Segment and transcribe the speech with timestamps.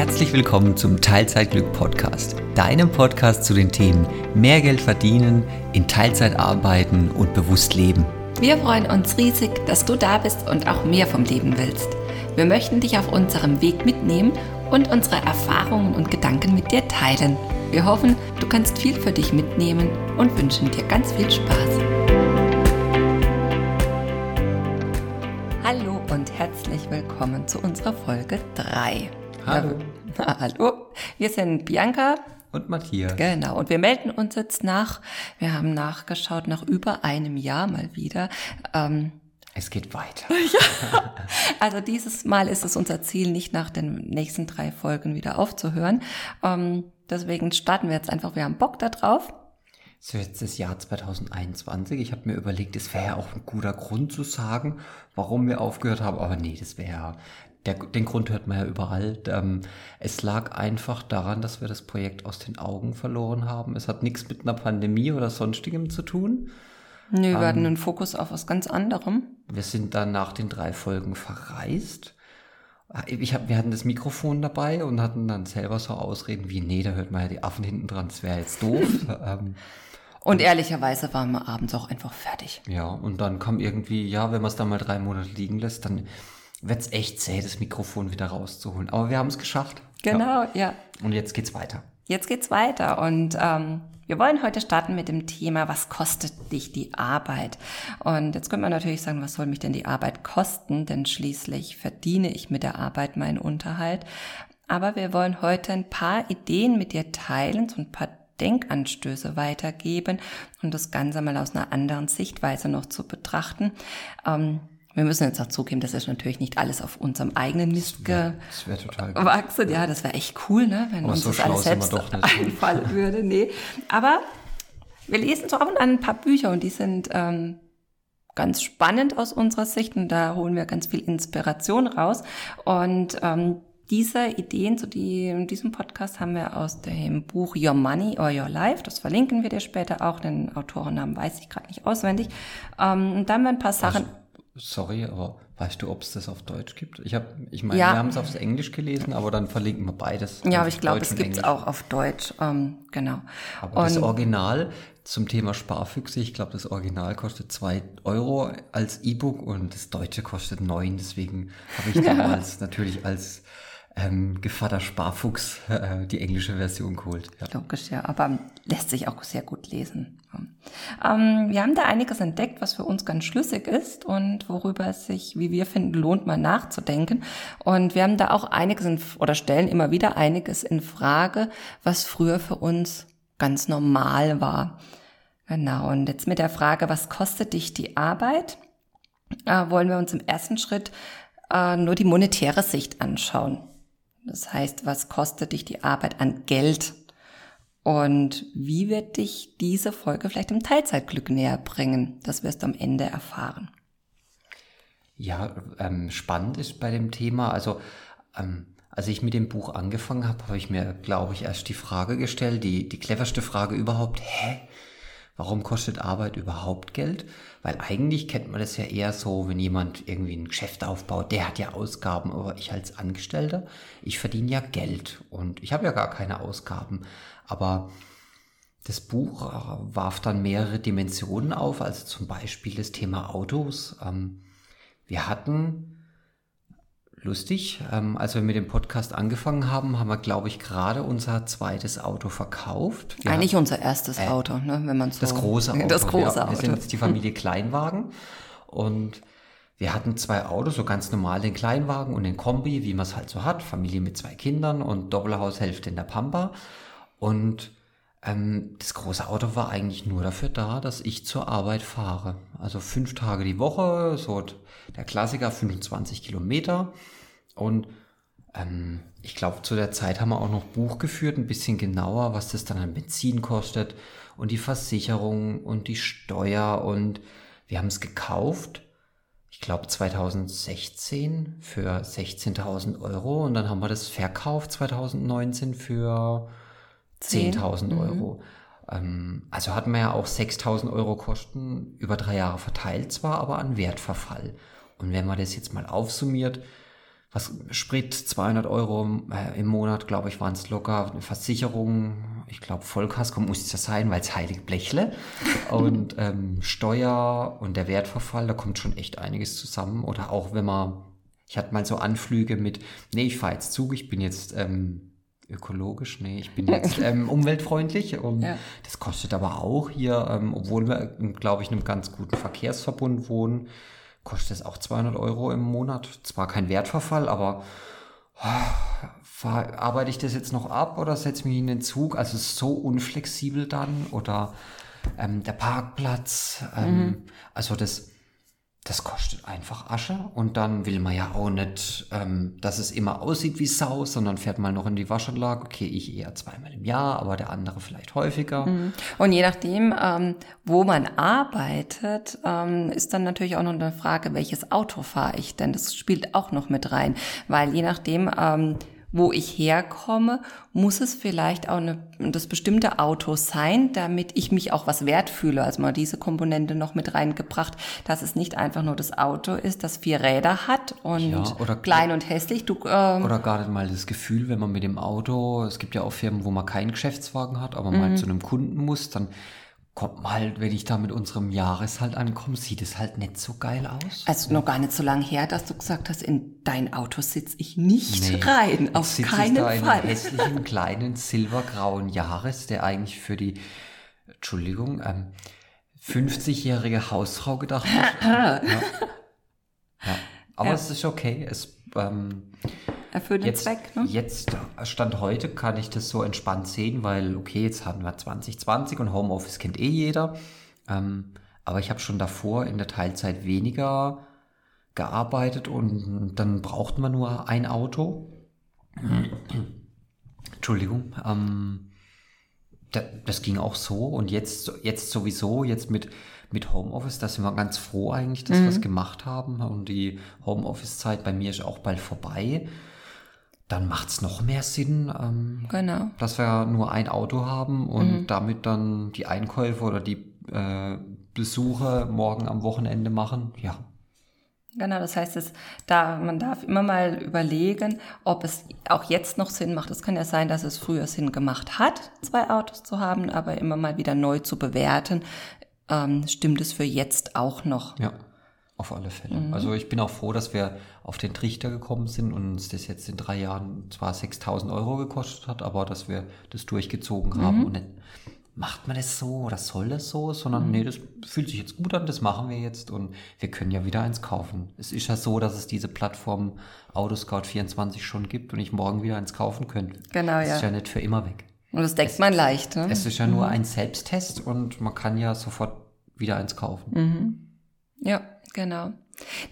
[0.00, 6.40] herzlich willkommen zum Teilzeitglück Podcast, deinem Podcast zu den Themen mehr Geld verdienen, in Teilzeit
[6.40, 8.06] arbeiten und bewusst leben.
[8.40, 11.86] Wir freuen uns riesig, dass du da bist und auch mehr vom Leben willst.
[12.34, 14.32] Wir möchten dich auf unserem Weg mitnehmen
[14.70, 17.36] und unsere Erfahrungen und Gedanken mit dir teilen.
[17.70, 21.78] Wir hoffen, du kannst viel für dich mitnehmen und wünschen dir ganz viel Spaß.
[25.62, 29.10] Hallo und herzlich willkommen zu unserer Folge 3.
[29.46, 29.78] Hallo.
[30.18, 30.86] Na, hallo,
[31.18, 32.16] wir sind Bianca.
[32.52, 33.16] Und Matthias.
[33.16, 35.00] Genau, und wir melden uns jetzt nach,
[35.38, 38.28] wir haben nachgeschaut, nach über einem Jahr mal wieder.
[38.74, 39.12] Ähm,
[39.54, 40.26] Es geht weiter.
[41.60, 46.02] also dieses Mal ist es unser Ziel, nicht nach den nächsten drei Folgen wieder aufzuhören.
[46.42, 49.32] Ähm, deswegen starten wir jetzt einfach, wir haben Bock da drauf.
[50.02, 52.00] So jetzt das Jahr 2021.
[52.00, 54.80] Ich habe mir überlegt, es wäre ja auch ein guter Grund zu sagen,
[55.14, 56.18] warum wir aufgehört haben.
[56.18, 57.16] Aber nee, das wäre ja,
[57.66, 59.18] der, den Grund hört man ja überall.
[59.26, 59.60] Ähm,
[59.98, 63.76] es lag einfach daran, dass wir das Projekt aus den Augen verloren haben.
[63.76, 66.50] Es hat nichts mit einer Pandemie oder sonstigem zu tun.
[67.10, 69.24] Nö, wir hatten einen Fokus auf was ganz anderem.
[69.52, 72.14] Wir sind dann nach den drei Folgen verreist.
[73.06, 76.82] Ich hab, wir hatten das Mikrofon dabei und hatten dann selber so Ausreden wie, nee,
[76.82, 78.88] da hört man ja die Affen hinten dran, das wäre jetzt doof.
[79.24, 79.54] ähm,
[80.24, 82.62] Und ehrlicherweise waren wir abends auch einfach fertig.
[82.66, 85.84] ja, und dann kam irgendwie, ja, wenn man es dann mal drei Monate liegen lässt,
[85.84, 86.06] dann
[86.60, 88.90] wird's echt zäh, das Mikrofon wieder rauszuholen.
[88.90, 89.82] Aber wir haben es geschafft.
[90.04, 90.12] Ja.
[90.12, 90.74] Genau, ja.
[91.02, 91.82] Und jetzt geht's weiter.
[92.06, 96.72] Jetzt geht's weiter und ähm, wir wollen heute starten mit dem Thema, was kostet dich
[96.72, 97.58] die Arbeit?
[98.00, 100.84] Und jetzt könnte man natürlich sagen, was soll mich denn die Arbeit kosten?
[100.84, 104.04] Denn schließlich verdiene ich mit der Arbeit meinen Unterhalt.
[104.66, 108.08] Aber wir wollen heute ein paar Ideen mit dir teilen, so ein paar
[108.40, 110.18] Denkanstöße weitergeben
[110.60, 113.70] und das Ganze mal aus einer anderen Sichtweise noch zu betrachten.
[114.26, 114.58] Ähm,
[114.94, 118.32] wir müssen jetzt auch zugeben, das ist natürlich nicht alles auf unserem eigenen Mist ge
[118.48, 119.24] Das wäre total gut.
[119.24, 119.68] wachsen.
[119.70, 120.88] Ja, das wäre echt cool, ne?
[120.90, 123.22] wenn Aber uns so das alles selbst einfallen würde.
[123.22, 123.50] Nee.
[123.88, 124.20] Aber
[125.06, 127.60] wir lesen so ab und an ein paar Bücher und die sind ähm,
[128.34, 132.22] ganz spannend aus unserer Sicht und da holen wir ganz viel Inspiration raus.
[132.64, 137.74] Und ähm, diese Ideen zu die, in diesem Podcast haben wir aus dem Buch Your
[137.74, 138.82] Money or Your Life.
[138.84, 140.20] Das verlinken wir dir später auch.
[140.20, 142.28] Den Autorennamen weiß ich gerade nicht auswendig.
[142.78, 144.06] Ähm, und dann haben wir ein paar Sachen.
[144.60, 146.98] Sorry, aber weißt du, ob es das auf Deutsch gibt?
[147.00, 147.92] Ich habe, ich meine, Ja.
[147.92, 150.42] wir haben es auf Englisch gelesen, aber dann verlinken wir beides.
[150.44, 152.34] ja, aber ich glaube, es gibt es auch auf Deutsch.
[152.40, 153.20] Ähm, genau.
[153.60, 154.70] Aber das Und- Original
[155.04, 160.22] zum Thema Sparfüchse, ich glaube, das Original kostet zwei Euro als E-Book und das Deutsche
[160.22, 160.96] kostet neun.
[160.98, 163.42] Deswegen habe ich damals natürlich als
[163.96, 167.30] ähm, Gevatter Sparfuchs äh, die englische Version geholt.
[167.40, 167.46] Ja.
[167.52, 170.20] Logisch, ja, aber lässt sich auch sehr gut lesen.
[171.04, 175.06] Ähm, wir haben da einiges entdeckt, was für uns ganz schlüssig ist und worüber es
[175.06, 177.24] sich, wie wir finden, lohnt mal nachzudenken.
[177.58, 181.50] Und wir haben da auch einiges in, oder stellen immer wieder einiges in Frage,
[181.82, 183.06] was früher für uns
[183.38, 184.78] ganz normal war.
[185.46, 185.90] Genau.
[185.90, 188.58] Und jetzt mit der Frage, was kostet dich die Arbeit,
[189.46, 190.92] äh, wollen wir uns im ersten Schritt
[191.52, 193.58] äh, nur die monetäre Sicht anschauen.
[194.24, 196.94] Das heißt, was kostet dich die Arbeit an Geld?
[197.82, 202.20] Und wie wird dich diese Folge vielleicht im Teilzeitglück näher bringen?
[202.22, 203.70] Das wirst du am Ende erfahren.
[205.16, 207.80] Ja, ähm, spannend ist bei dem Thema, also
[208.36, 211.74] ähm, als ich mit dem Buch angefangen habe, habe ich mir, glaube ich, erst die
[211.74, 214.60] Frage gestellt, die, die cleverste Frage überhaupt, hä?
[215.40, 217.24] Warum kostet Arbeit überhaupt Geld?
[217.62, 221.48] Weil eigentlich kennt man das ja eher so, wenn jemand irgendwie ein Geschäft aufbaut, der
[221.48, 223.66] hat ja Ausgaben, aber ich als Angestellter,
[224.02, 227.06] ich verdiene ja Geld und ich habe ja gar keine Ausgaben.
[227.46, 227.90] Aber
[228.84, 233.96] das Buch äh, warf dann mehrere Dimensionen auf, also zum Beispiel das Thema Autos.
[234.04, 234.42] Ähm,
[235.06, 235.99] wir hatten,
[237.22, 241.46] lustig, ähm, als wir mit dem Podcast angefangen haben, haben wir, glaube ich, gerade unser
[241.46, 243.16] zweites Auto verkauft.
[243.22, 245.86] Wir Eigentlich unser erstes Auto, ne, wenn man so das große Auto.
[245.86, 246.52] Das große ja, Auto.
[246.52, 248.06] Wir sind jetzt die Familie Kleinwagen
[248.66, 249.20] und
[249.78, 253.16] wir hatten zwei Autos, so ganz normal den Kleinwagen und den Kombi, wie man es
[253.16, 253.62] halt so hat.
[253.62, 256.52] Familie mit zwei Kindern und Doppelhaushälfte in der Pampa.
[257.18, 257.70] Und
[258.22, 262.36] ähm, das große Auto war eigentlich nur dafür da, dass ich zur Arbeit fahre.
[262.58, 264.44] Also fünf Tage die Woche, so
[264.96, 266.92] der Klassiker, 25 Kilometer.
[267.54, 267.88] Und
[268.54, 272.34] ähm, ich glaube, zu der Zeit haben wir auch noch Buch geführt, ein bisschen genauer,
[272.34, 273.94] was das dann an Benzin kostet
[274.36, 276.82] und die Versicherung und die Steuer.
[276.84, 277.20] Und
[277.68, 278.82] wir haben es gekauft,
[279.50, 286.48] ich glaube 2016 für 16.000 Euro und dann haben wir das verkauft 2019 für
[287.22, 288.42] 10.000 Euro.
[288.90, 293.58] Ähm, also hatten wir ja auch 6.000 Euro Kosten über drei Jahre verteilt zwar, aber
[293.58, 294.54] an Wertverfall.
[294.98, 296.60] Und wenn man das jetzt mal aufsummiert,
[297.32, 301.12] was Sprit 200 Euro äh, im Monat, glaube ich, waren es locker.
[301.12, 305.12] Eine Versicherung, ich glaube Vollkasko muss es ja sein, weil es heilig Blechle.
[305.70, 310.02] Und ähm, Steuer und der Wertverfall, da kommt schon echt einiges zusammen.
[310.02, 311.04] Oder auch wenn man,
[311.46, 312.80] ich hatte mal so Anflüge mit,
[313.14, 315.09] nee, ich fahre jetzt Zug, ich bin jetzt ähm,
[315.50, 318.18] ökologisch, nee, ich bin jetzt ähm, umweltfreundlich.
[318.18, 318.56] Und ja.
[318.82, 323.28] das kostet aber auch hier, ähm, obwohl wir, glaube ich, in einem ganz guten Verkehrsverbund
[323.28, 323.68] wohnen,
[324.24, 326.08] kostet es auch 200 Euro im Monat.
[326.22, 327.64] Zwar kein Wertverfall, aber
[328.42, 332.16] oh, arbeite ich das jetzt noch ab oder setze mich in den Zug?
[332.16, 334.52] Also so unflexibel dann oder
[335.18, 336.64] ähm, der Parkplatz.
[336.76, 337.22] Ähm, mhm.
[337.54, 338.09] Also das
[338.90, 343.22] das kostet einfach Asche und dann will man ja auch nicht, ähm, dass es immer
[343.22, 345.60] aussieht wie Sau, sondern fährt mal noch in die Waschanlage.
[345.60, 348.66] Okay, ich eher zweimal im Jahr, aber der andere vielleicht häufiger.
[348.66, 348.92] Mhm.
[349.16, 350.34] Und je nachdem, ähm,
[350.64, 355.54] wo man arbeitet, ähm, ist dann natürlich auch noch eine Frage, welches Auto fahre ich
[355.54, 355.72] denn?
[355.72, 357.14] Das spielt auch noch mit rein,
[357.46, 358.74] weil je nachdem, ähm,
[359.12, 360.40] wo ich herkomme,
[360.72, 365.30] muss es vielleicht auch eine, das bestimmte Auto sein, damit ich mich auch was wert
[365.30, 365.64] fühle.
[365.64, 367.74] Also mal diese Komponente noch mit reingebracht,
[368.04, 371.76] dass es nicht einfach nur das Auto ist, das vier Räder hat und ja, oder,
[371.76, 372.64] klein und hässlich.
[372.64, 375.94] Du, ähm, oder gar nicht mal das Gefühl, wenn man mit dem Auto, es gibt
[375.94, 378.16] ja auch Firmen, wo man keinen Geschäftswagen hat, aber mal mhm.
[378.16, 379.28] zu einem Kunden muss, dann
[379.94, 383.54] kommt mal halt, wenn ich da mit unserem Jahreshalt ankomme, sieht es halt nicht so
[383.58, 384.24] geil aus.
[384.26, 387.56] Also noch gar nicht so lange her, dass du gesagt hast, in dein Auto sitze
[387.58, 388.94] ich nicht nee, rein.
[388.94, 390.00] Auf keinen ich da Fall.
[390.02, 393.54] In hässlichen kleinen silbergrauen Jahres, der eigentlich für die,
[394.26, 395.32] Entschuldigung, ähm,
[396.02, 398.22] 50-jährige Hausfrau gedacht ist.
[398.22, 398.62] ja.
[398.62, 400.18] ja.
[400.56, 400.74] Aber ja.
[400.74, 401.46] es ist okay.
[401.48, 402.52] Es ähm,
[403.12, 403.94] erfüllt den Zweck.
[403.96, 404.04] Ne?
[404.06, 409.00] Jetzt, Stand heute, kann ich das so entspannt sehen, weil, okay, jetzt hatten wir 2020
[409.00, 410.36] und Homeoffice kennt eh jeder.
[410.88, 411.32] Ähm,
[411.64, 414.26] aber ich habe schon davor in der Teilzeit weniger
[414.94, 418.32] gearbeitet und dann braucht man nur ein Auto.
[420.56, 421.14] Entschuldigung.
[421.24, 421.90] Ähm,
[422.90, 426.10] das ging auch so und jetzt, jetzt sowieso, jetzt mit,
[426.50, 428.62] mit Homeoffice, da sind wir ganz froh eigentlich, dass mhm.
[428.62, 432.66] wir es gemacht haben und die Homeoffice-Zeit bei mir ist auch bald vorbei
[433.70, 436.10] dann macht es noch mehr Sinn, ähm, genau.
[436.18, 438.26] dass wir nur ein Auto haben und mhm.
[438.26, 440.98] damit dann die Einkäufe oder die äh,
[441.34, 443.52] Besuche morgen am Wochenende machen.
[443.62, 443.76] Ja.
[444.76, 445.52] Genau, das heißt, es,
[445.86, 449.90] da, man darf immer mal überlegen, ob es auch jetzt noch Sinn macht.
[449.90, 453.58] Es kann ja sein, dass es früher Sinn gemacht hat, zwei Autos zu haben, aber
[453.58, 455.22] immer mal wieder neu zu bewerten,
[455.88, 457.98] ähm, stimmt es für jetzt auch noch.
[457.98, 458.12] Ja.
[458.80, 459.38] Auf alle Fälle.
[459.38, 459.52] Mhm.
[459.52, 462.86] Also ich bin auch froh, dass wir auf den Trichter gekommen sind und uns das
[462.86, 467.44] jetzt in drei Jahren zwar 6000 Euro gekostet hat, aber dass wir das durchgezogen mhm.
[467.44, 467.84] haben und nicht,
[468.54, 470.70] macht man das so oder soll das so, sondern mhm.
[470.70, 473.84] nee, das fühlt sich jetzt gut an, das machen wir jetzt und wir können ja
[473.84, 474.70] wieder eins kaufen.
[474.78, 476.58] Es ist ja so, dass es diese Plattform
[476.94, 480.00] Autoscout24 schon gibt und ich morgen wieder eins kaufen könnte.
[480.10, 480.56] Genau, das ja.
[480.56, 481.44] ist ja nicht für immer weg.
[481.70, 482.76] Und das deckt es, man leicht.
[482.76, 482.88] Ne?
[482.90, 483.52] Es ist ja nur mhm.
[483.52, 485.82] ein Selbsttest und man kann ja sofort
[486.16, 487.49] wieder eins kaufen.
[488.00, 488.92] Ja, Genau.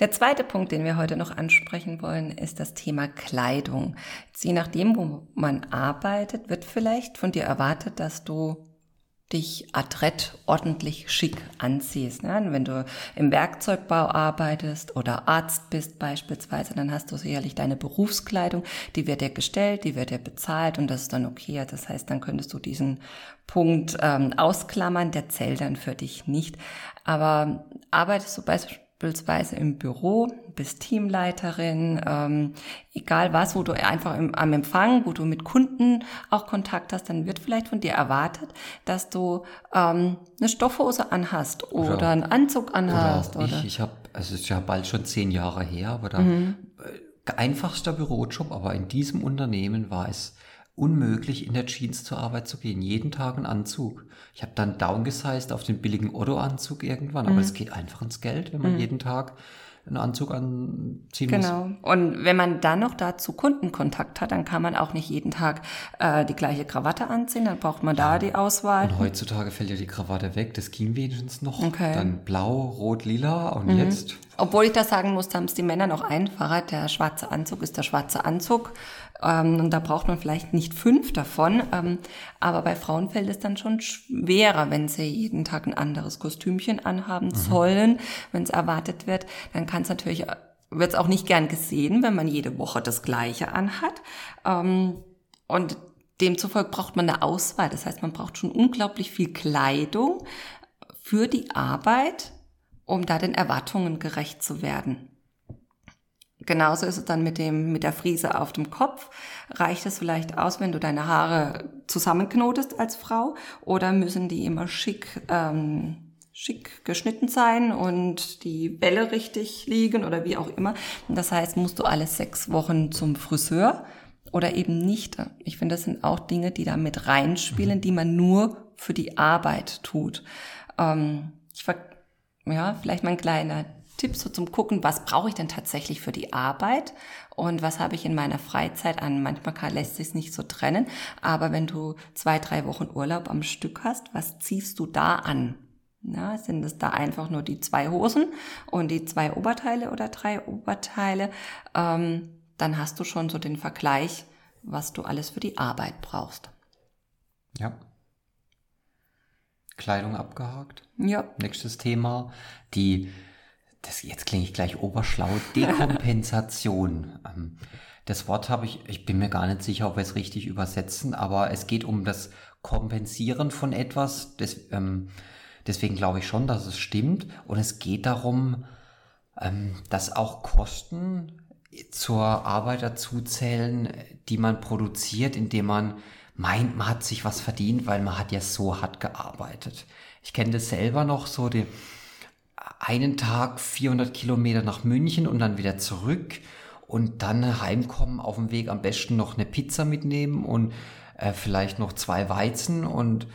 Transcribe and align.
Der 0.00 0.10
zweite 0.10 0.44
Punkt, 0.44 0.72
den 0.72 0.84
wir 0.84 0.96
heute 0.96 1.16
noch 1.16 1.36
ansprechen 1.36 2.00
wollen, 2.00 2.30
ist 2.30 2.58
das 2.58 2.74
Thema 2.74 3.06
Kleidung. 3.06 3.96
Je 4.40 4.52
nachdem, 4.52 4.96
wo 4.96 5.26
man 5.34 5.66
arbeitet, 5.70 6.48
wird 6.48 6.64
vielleicht 6.64 7.18
von 7.18 7.32
dir 7.32 7.42
erwartet, 7.42 8.00
dass 8.00 8.24
du 8.24 8.64
dich 9.32 9.66
adrett 9.72 10.38
ordentlich 10.46 11.10
schick 11.10 11.36
anziehst. 11.58 12.22
Ne? 12.22 12.46
Wenn 12.48 12.64
du 12.64 12.84
im 13.14 13.30
Werkzeugbau 13.30 14.08
arbeitest 14.08 14.96
oder 14.96 15.28
Arzt 15.28 15.68
bist 15.70 15.98
beispielsweise, 15.98 16.74
dann 16.74 16.90
hast 16.90 17.12
du 17.12 17.16
sicherlich 17.16 17.54
deine 17.54 17.76
Berufskleidung, 17.76 18.64
die 18.96 19.06
wird 19.06 19.20
dir 19.20 19.30
gestellt, 19.30 19.84
die 19.84 19.94
wird 19.94 20.10
dir 20.10 20.18
bezahlt 20.18 20.78
und 20.78 20.86
das 20.88 21.02
ist 21.02 21.12
dann 21.12 21.26
okay. 21.26 21.64
Das 21.70 21.88
heißt, 21.88 22.08
dann 22.08 22.20
könntest 22.20 22.52
du 22.54 22.58
diesen 22.58 23.00
Punkt 23.46 23.98
ähm, 24.00 24.32
ausklammern, 24.34 25.10
der 25.10 25.28
zählt 25.28 25.60
dann 25.60 25.76
für 25.76 25.94
dich 25.94 26.26
nicht. 26.26 26.56
Aber 27.04 27.64
arbeitest 27.90 28.38
du 28.38 28.42
beispielsweise 28.42 28.87
beispielsweise 28.98 29.56
im 29.56 29.78
Büro, 29.78 30.28
bist 30.56 30.80
Teamleiterin, 30.80 32.00
ähm, 32.04 32.54
egal 32.92 33.32
was, 33.32 33.54
wo 33.54 33.62
du 33.62 33.72
einfach 33.72 34.16
im, 34.16 34.34
am 34.34 34.52
Empfang, 34.52 35.06
wo 35.06 35.12
du 35.12 35.24
mit 35.24 35.44
Kunden 35.44 36.04
auch 36.30 36.46
Kontakt 36.46 36.92
hast, 36.92 37.08
dann 37.08 37.24
wird 37.24 37.38
vielleicht 37.38 37.68
von 37.68 37.80
dir 37.80 37.92
erwartet, 37.92 38.48
dass 38.84 39.08
du 39.08 39.44
ähm, 39.72 40.16
eine 40.40 40.48
Stoffhose 40.48 41.12
anhast 41.12 41.72
oder, 41.72 41.94
oder 41.94 42.08
einen 42.08 42.24
Anzug 42.24 42.74
anhast. 42.74 43.36
Oder, 43.36 43.44
oder? 43.44 43.58
ich, 43.58 43.64
ich 43.66 43.80
habe, 43.80 43.92
also 44.12 44.34
es 44.34 44.40
ist 44.40 44.48
ja 44.48 44.58
bald 44.58 44.86
schon 44.86 45.04
zehn 45.04 45.30
Jahre 45.30 45.62
her, 45.62 45.90
aber 45.90 46.08
da 46.08 46.18
mhm. 46.18 46.56
Äh, 46.78 47.32
einfachster 47.36 47.92
Bürojob, 47.92 48.50
aber 48.52 48.74
in 48.74 48.88
diesem 48.88 49.22
Unternehmen 49.22 49.90
war 49.90 50.08
es 50.08 50.34
unmöglich, 50.78 51.46
in 51.46 51.54
der 51.54 51.66
Jeans 51.66 52.04
zur 52.04 52.18
Arbeit 52.18 52.48
zu 52.48 52.58
gehen. 52.58 52.82
Jeden 52.82 53.10
Tag 53.10 53.36
ein 53.36 53.46
Anzug. 53.46 54.04
Ich 54.34 54.42
habe 54.42 54.52
dann 54.54 54.78
downgesized 54.78 55.52
auf 55.52 55.64
den 55.64 55.80
billigen 55.80 56.14
Otto-Anzug 56.14 56.84
irgendwann, 56.84 57.26
aber 57.26 57.34
mhm. 57.34 57.40
es 57.40 57.54
geht 57.54 57.72
einfach 57.72 58.02
ins 58.02 58.20
Geld, 58.20 58.52
wenn 58.52 58.62
man 58.62 58.74
mhm. 58.74 58.78
jeden 58.78 58.98
Tag 58.98 59.32
einen 59.88 59.96
Anzug 59.96 60.32
anziehen 60.32 61.28
genau. 61.28 61.64
muss. 61.64 61.76
Genau. 61.76 61.92
Und 61.92 62.24
wenn 62.24 62.36
man 62.36 62.60
dann 62.60 62.80
noch 62.80 62.94
dazu 62.94 63.32
Kundenkontakt 63.32 64.20
hat, 64.20 64.32
dann 64.32 64.44
kann 64.44 64.62
man 64.62 64.76
auch 64.76 64.92
nicht 64.92 65.08
jeden 65.08 65.30
Tag 65.30 65.62
äh, 65.98 66.24
die 66.24 66.34
gleiche 66.34 66.64
Krawatte 66.64 67.08
anziehen, 67.08 67.46
dann 67.46 67.58
braucht 67.58 67.82
man 67.82 67.96
ja. 67.96 68.12
da 68.12 68.18
die 68.18 68.34
Auswahl. 68.34 68.88
Und 68.88 68.98
heutzutage 68.98 69.50
fällt 69.50 69.70
ja 69.70 69.76
die 69.76 69.86
Krawatte 69.86 70.36
weg, 70.36 70.54
das 70.54 70.70
ging 70.70 70.94
wenigstens 70.94 71.42
noch. 71.42 71.62
Okay. 71.62 71.92
Dann 71.94 72.18
blau, 72.24 72.60
rot, 72.60 73.04
lila 73.04 73.48
und 73.50 73.66
mhm. 73.66 73.78
jetzt. 73.78 74.16
Obwohl 74.36 74.66
ich 74.66 74.72
das 74.72 74.88
sagen 74.88 75.14
muss, 75.14 75.34
haben 75.34 75.46
es 75.46 75.54
die 75.54 75.64
Männer 75.64 75.88
noch 75.88 76.02
einfacher. 76.02 76.62
Der 76.62 76.88
schwarze 76.88 77.32
Anzug 77.32 77.60
ist 77.62 77.76
der 77.76 77.82
schwarze 77.82 78.24
Anzug. 78.24 78.72
Ähm, 79.22 79.60
und 79.60 79.70
da 79.70 79.80
braucht 79.80 80.08
man 80.08 80.18
vielleicht 80.18 80.52
nicht 80.52 80.74
fünf 80.74 81.12
davon. 81.12 81.62
Ähm, 81.72 81.98
aber 82.40 82.62
bei 82.62 82.76
Frauen 82.76 83.10
fällt 83.10 83.28
es 83.28 83.38
dann 83.38 83.56
schon 83.56 83.80
schwerer, 83.80 84.70
wenn 84.70 84.88
sie 84.88 85.04
jeden 85.04 85.44
Tag 85.44 85.66
ein 85.66 85.74
anderes 85.74 86.18
Kostümchen 86.18 86.84
anhaben 86.84 87.28
mhm. 87.28 87.34
sollen. 87.34 88.00
Wenn 88.32 88.42
es 88.42 88.50
erwartet 88.50 89.06
wird, 89.06 89.26
dann 89.52 89.66
kann 89.66 89.82
es 89.82 89.88
natürlich, 89.88 90.26
wird 90.70 90.92
es 90.92 90.98
auch 90.98 91.08
nicht 91.08 91.26
gern 91.26 91.48
gesehen, 91.48 92.02
wenn 92.02 92.14
man 92.14 92.28
jede 92.28 92.58
Woche 92.58 92.80
das 92.80 93.02
Gleiche 93.02 93.52
anhat. 93.52 93.94
Ähm, 94.44 95.02
und 95.46 95.76
demzufolge 96.20 96.70
braucht 96.70 96.96
man 96.96 97.08
eine 97.08 97.22
Auswahl. 97.22 97.68
Das 97.68 97.86
heißt, 97.86 98.02
man 98.02 98.12
braucht 98.12 98.38
schon 98.38 98.50
unglaublich 98.50 99.10
viel 99.10 99.32
Kleidung 99.32 100.24
für 101.00 101.26
die 101.26 101.50
Arbeit, 101.54 102.32
um 102.84 103.06
da 103.06 103.18
den 103.18 103.34
Erwartungen 103.34 103.98
gerecht 103.98 104.42
zu 104.42 104.62
werden. 104.62 105.08
Genauso 106.48 106.86
ist 106.86 106.96
es 106.96 107.04
dann 107.04 107.22
mit 107.22 107.38
dem, 107.38 107.70
mit 107.70 107.84
der 107.84 107.92
Friese 107.92 108.40
auf 108.40 108.52
dem 108.52 108.70
Kopf. 108.70 109.10
Reicht 109.50 109.86
es 109.86 109.98
vielleicht 109.98 110.36
aus, 110.36 110.58
wenn 110.58 110.72
du 110.72 110.80
deine 110.80 111.06
Haare 111.06 111.70
zusammenknotest 111.86 112.80
als 112.80 112.96
Frau? 112.96 113.36
Oder 113.60 113.92
müssen 113.92 114.28
die 114.28 114.44
immer 114.44 114.66
schick, 114.66 115.20
ähm, 115.28 116.14
schick 116.32 116.84
geschnitten 116.84 117.28
sein 117.28 117.70
und 117.70 118.42
die 118.42 118.68
Bälle 118.70 119.12
richtig 119.12 119.66
liegen 119.66 120.04
oder 120.04 120.24
wie 120.24 120.36
auch 120.36 120.48
immer? 120.56 120.74
Das 121.08 121.30
heißt, 121.30 121.56
musst 121.56 121.78
du 121.78 121.84
alle 121.84 122.06
sechs 122.06 122.50
Wochen 122.50 122.90
zum 122.90 123.14
Friseur 123.14 123.84
oder 124.32 124.54
eben 124.54 124.78
nicht. 124.78 125.18
Ich 125.44 125.58
finde, 125.58 125.74
das 125.74 125.84
sind 125.84 126.02
auch 126.02 126.18
Dinge, 126.18 126.50
die 126.50 126.64
da 126.64 126.76
mit 126.76 127.06
reinspielen, 127.06 127.78
mhm. 127.78 127.82
die 127.82 127.92
man 127.92 128.16
nur 128.16 128.72
für 128.76 128.94
die 128.94 129.18
Arbeit 129.18 129.82
tut. 129.82 130.24
Ähm, 130.78 131.32
ich 131.54 131.62
ver 131.62 131.76
ja, 132.46 132.74
vielleicht 132.80 133.04
mal 133.04 133.10
ein 133.10 133.18
kleiner 133.18 133.66
Tipps 133.98 134.20
so 134.20 134.30
zum 134.30 134.50
Gucken, 134.50 134.82
was 134.82 135.04
brauche 135.04 135.28
ich 135.28 135.34
denn 135.34 135.48
tatsächlich 135.48 136.00
für 136.00 136.12
die 136.12 136.32
Arbeit 136.32 136.94
und 137.36 137.60
was 137.60 137.80
habe 137.80 137.96
ich 137.96 138.06
in 138.06 138.14
meiner 138.14 138.38
Freizeit 138.38 139.02
an. 139.02 139.22
Manchmal 139.22 139.72
lässt 139.72 139.96
sich 139.96 140.14
nicht 140.14 140.32
so 140.32 140.42
trennen, 140.42 140.86
aber 141.20 141.52
wenn 141.52 141.66
du 141.66 141.96
zwei, 142.14 142.38
drei 142.38 142.64
Wochen 142.64 142.88
Urlaub 142.94 143.28
am 143.28 143.42
Stück 143.42 143.84
hast, 143.84 144.14
was 144.14 144.38
ziehst 144.38 144.78
du 144.78 144.86
da 144.86 145.16
an? 145.16 145.56
Ja, 146.02 146.38
sind 146.38 146.64
es 146.64 146.78
da 146.78 146.90
einfach 146.90 147.28
nur 147.28 147.42
die 147.42 147.60
zwei 147.60 147.88
Hosen 147.88 148.32
und 148.70 148.88
die 148.88 149.04
zwei 149.04 149.32
Oberteile 149.32 149.90
oder 149.90 150.08
drei 150.08 150.46
Oberteile? 150.46 151.30
Ähm, 151.74 152.30
dann 152.56 152.78
hast 152.78 153.00
du 153.00 153.04
schon 153.04 153.28
so 153.28 153.38
den 153.38 153.56
Vergleich, 153.56 154.24
was 154.62 154.92
du 154.92 155.02
alles 155.02 155.30
für 155.30 155.40
die 155.40 155.58
Arbeit 155.58 156.00
brauchst. 156.00 156.50
Ja. 157.58 157.72
Kleidung 159.76 160.16
abgehakt. 160.16 160.82
Ja. 160.98 161.24
Nächstes 161.40 161.78
Thema. 161.78 162.32
Die 162.74 163.12
das, 163.88 164.02
jetzt 164.02 164.26
klinge 164.26 164.44
ich 164.44 164.54
gleich 164.54 164.80
oberschlau, 164.80 165.28
Dekompensation. 165.56 167.18
Ähm, 167.26 167.56
das 168.04 168.28
Wort 168.28 168.48
habe 168.48 168.66
ich, 168.66 168.80
ich 168.86 169.04
bin 169.04 169.18
mir 169.18 169.28
gar 169.28 169.46
nicht 169.46 169.62
sicher, 169.62 169.88
ob 169.88 169.96
wir 169.96 170.02
es 170.02 170.14
richtig 170.14 170.46
übersetzen, 170.46 171.14
aber 171.14 171.50
es 171.50 171.66
geht 171.66 171.84
um 171.84 172.04
das 172.04 172.30
Kompensieren 172.62 173.50
von 173.50 173.72
etwas. 173.72 174.36
Das, 174.36 174.56
ähm, 174.70 175.08
deswegen 175.66 175.96
glaube 175.96 176.20
ich 176.20 176.26
schon, 176.26 176.46
dass 176.46 176.66
es 176.66 176.78
stimmt. 176.78 177.26
Und 177.46 177.58
es 177.58 177.78
geht 177.78 178.06
darum, 178.06 178.64
ähm, 179.40 179.74
dass 179.90 180.14
auch 180.14 180.42
Kosten 180.42 181.42
zur 181.90 182.22
Arbeit 182.22 182.82
dazuzählen, 182.82 183.92
die 184.28 184.38
man 184.38 184.60
produziert, 184.60 185.36
indem 185.36 185.66
man 185.66 185.98
meint, 186.34 186.76
man 186.76 186.88
hat 186.88 187.04
sich 187.04 187.24
was 187.24 187.40
verdient, 187.40 187.86
weil 187.86 188.00
man 188.00 188.18
hat 188.18 188.32
ja 188.32 188.40
so 188.40 188.80
hart 188.80 189.00
gearbeitet. 189.00 189.86
Ich 190.22 190.32
kenne 190.32 190.50
das 190.50 190.70
selber 190.70 191.04
noch 191.04 191.26
so, 191.26 191.48
die, 191.48 191.66
einen 192.78 193.16
Tag 193.16 193.60
400 193.60 194.14
Kilometer 194.14 194.62
nach 194.62 194.84
München 194.84 195.26
und 195.26 195.38
dann 195.38 195.58
wieder 195.58 195.78
zurück 195.78 196.40
und 196.86 197.22
dann 197.22 197.60
heimkommen, 197.60 198.20
auf 198.20 198.36
dem 198.36 198.50
Weg 198.50 198.68
am 198.68 198.82
besten 198.82 199.16
noch 199.16 199.34
eine 199.34 199.44
Pizza 199.44 199.84
mitnehmen 199.84 200.44
und 200.44 200.72
äh, 201.16 201.32
vielleicht 201.32 201.78
noch 201.78 201.92
zwei 201.92 202.28
Weizen 202.28 202.84
und 202.84 203.26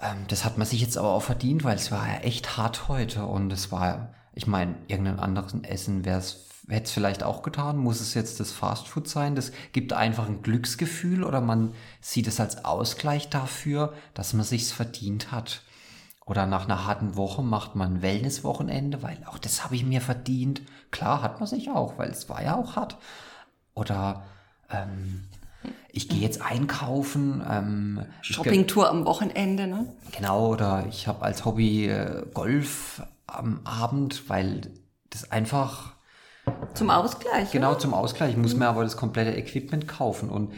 ähm, 0.00 0.24
das 0.28 0.44
hat 0.44 0.58
man 0.58 0.66
sich 0.66 0.80
jetzt 0.80 0.96
aber 0.96 1.10
auch 1.10 1.22
verdient, 1.22 1.64
weil 1.64 1.76
es 1.76 1.92
war 1.92 2.06
ja 2.08 2.20
echt 2.20 2.56
hart 2.56 2.88
heute 2.88 3.26
und 3.26 3.52
es 3.52 3.70
war, 3.70 4.14
ich 4.32 4.46
meine, 4.46 4.76
irgendein 4.88 5.18
anderes 5.18 5.54
Essen 5.62 6.04
wäre 6.04 6.18
es 6.18 6.48
hätte 6.68 6.84
es 6.84 6.92
vielleicht 6.92 7.22
auch 7.22 7.42
getan. 7.42 7.78
Muss 7.78 8.00
es 8.00 8.14
jetzt 8.14 8.40
das 8.40 8.52
Fastfood 8.52 9.08
sein? 9.08 9.34
Das 9.34 9.52
gibt 9.72 9.92
einfach 9.92 10.26
ein 10.26 10.42
Glücksgefühl 10.42 11.24
oder 11.24 11.40
man 11.40 11.72
sieht 12.00 12.26
es 12.26 12.40
als 12.40 12.64
Ausgleich 12.64 13.30
dafür, 13.30 13.94
dass 14.14 14.34
man 14.34 14.44
sich's 14.44 14.70
verdient 14.72 15.32
hat. 15.32 15.62
Oder 16.28 16.44
nach 16.44 16.66
einer 16.66 16.86
harten 16.86 17.16
Woche 17.16 17.42
macht 17.42 17.74
man 17.74 17.94
ein 17.94 18.02
Wellnesswochenende, 18.02 19.02
weil 19.02 19.16
auch 19.26 19.38
das 19.38 19.64
habe 19.64 19.74
ich 19.74 19.84
mir 19.84 20.02
verdient. 20.02 20.60
Klar, 20.90 21.22
hat 21.22 21.40
man 21.40 21.48
sich 21.48 21.70
auch, 21.70 21.96
weil 21.96 22.10
es 22.10 22.28
war 22.28 22.42
ja 22.42 22.54
auch 22.54 22.76
hart. 22.76 22.98
Oder 23.72 24.24
ähm, 24.70 25.24
ich 25.90 26.08
gehe 26.10 26.20
jetzt 26.20 26.42
einkaufen. 26.42 27.42
Ähm, 27.48 28.04
Shoppingtour 28.20 28.90
am 28.90 29.06
Wochenende, 29.06 29.66
ne? 29.66 29.86
Genau, 30.14 30.48
oder 30.48 30.84
ich 30.90 31.08
habe 31.08 31.22
als 31.22 31.46
Hobby 31.46 31.86
äh, 31.86 32.26
Golf 32.34 33.02
am 33.26 33.60
Abend, 33.64 34.28
weil 34.28 34.60
das 35.08 35.30
einfach. 35.30 35.94
Zum 36.74 36.90
Ausgleich. 36.90 37.50
Genau, 37.52 37.74
zum 37.74 37.94
Ausgleich. 37.94 38.32
Ich 38.32 38.36
muss 38.36 38.52
mhm. 38.52 38.60
mir 38.60 38.68
aber 38.68 38.84
das 38.84 38.98
komplette 38.98 39.34
Equipment 39.34 39.88
kaufen. 39.88 40.28
Und 40.28 40.52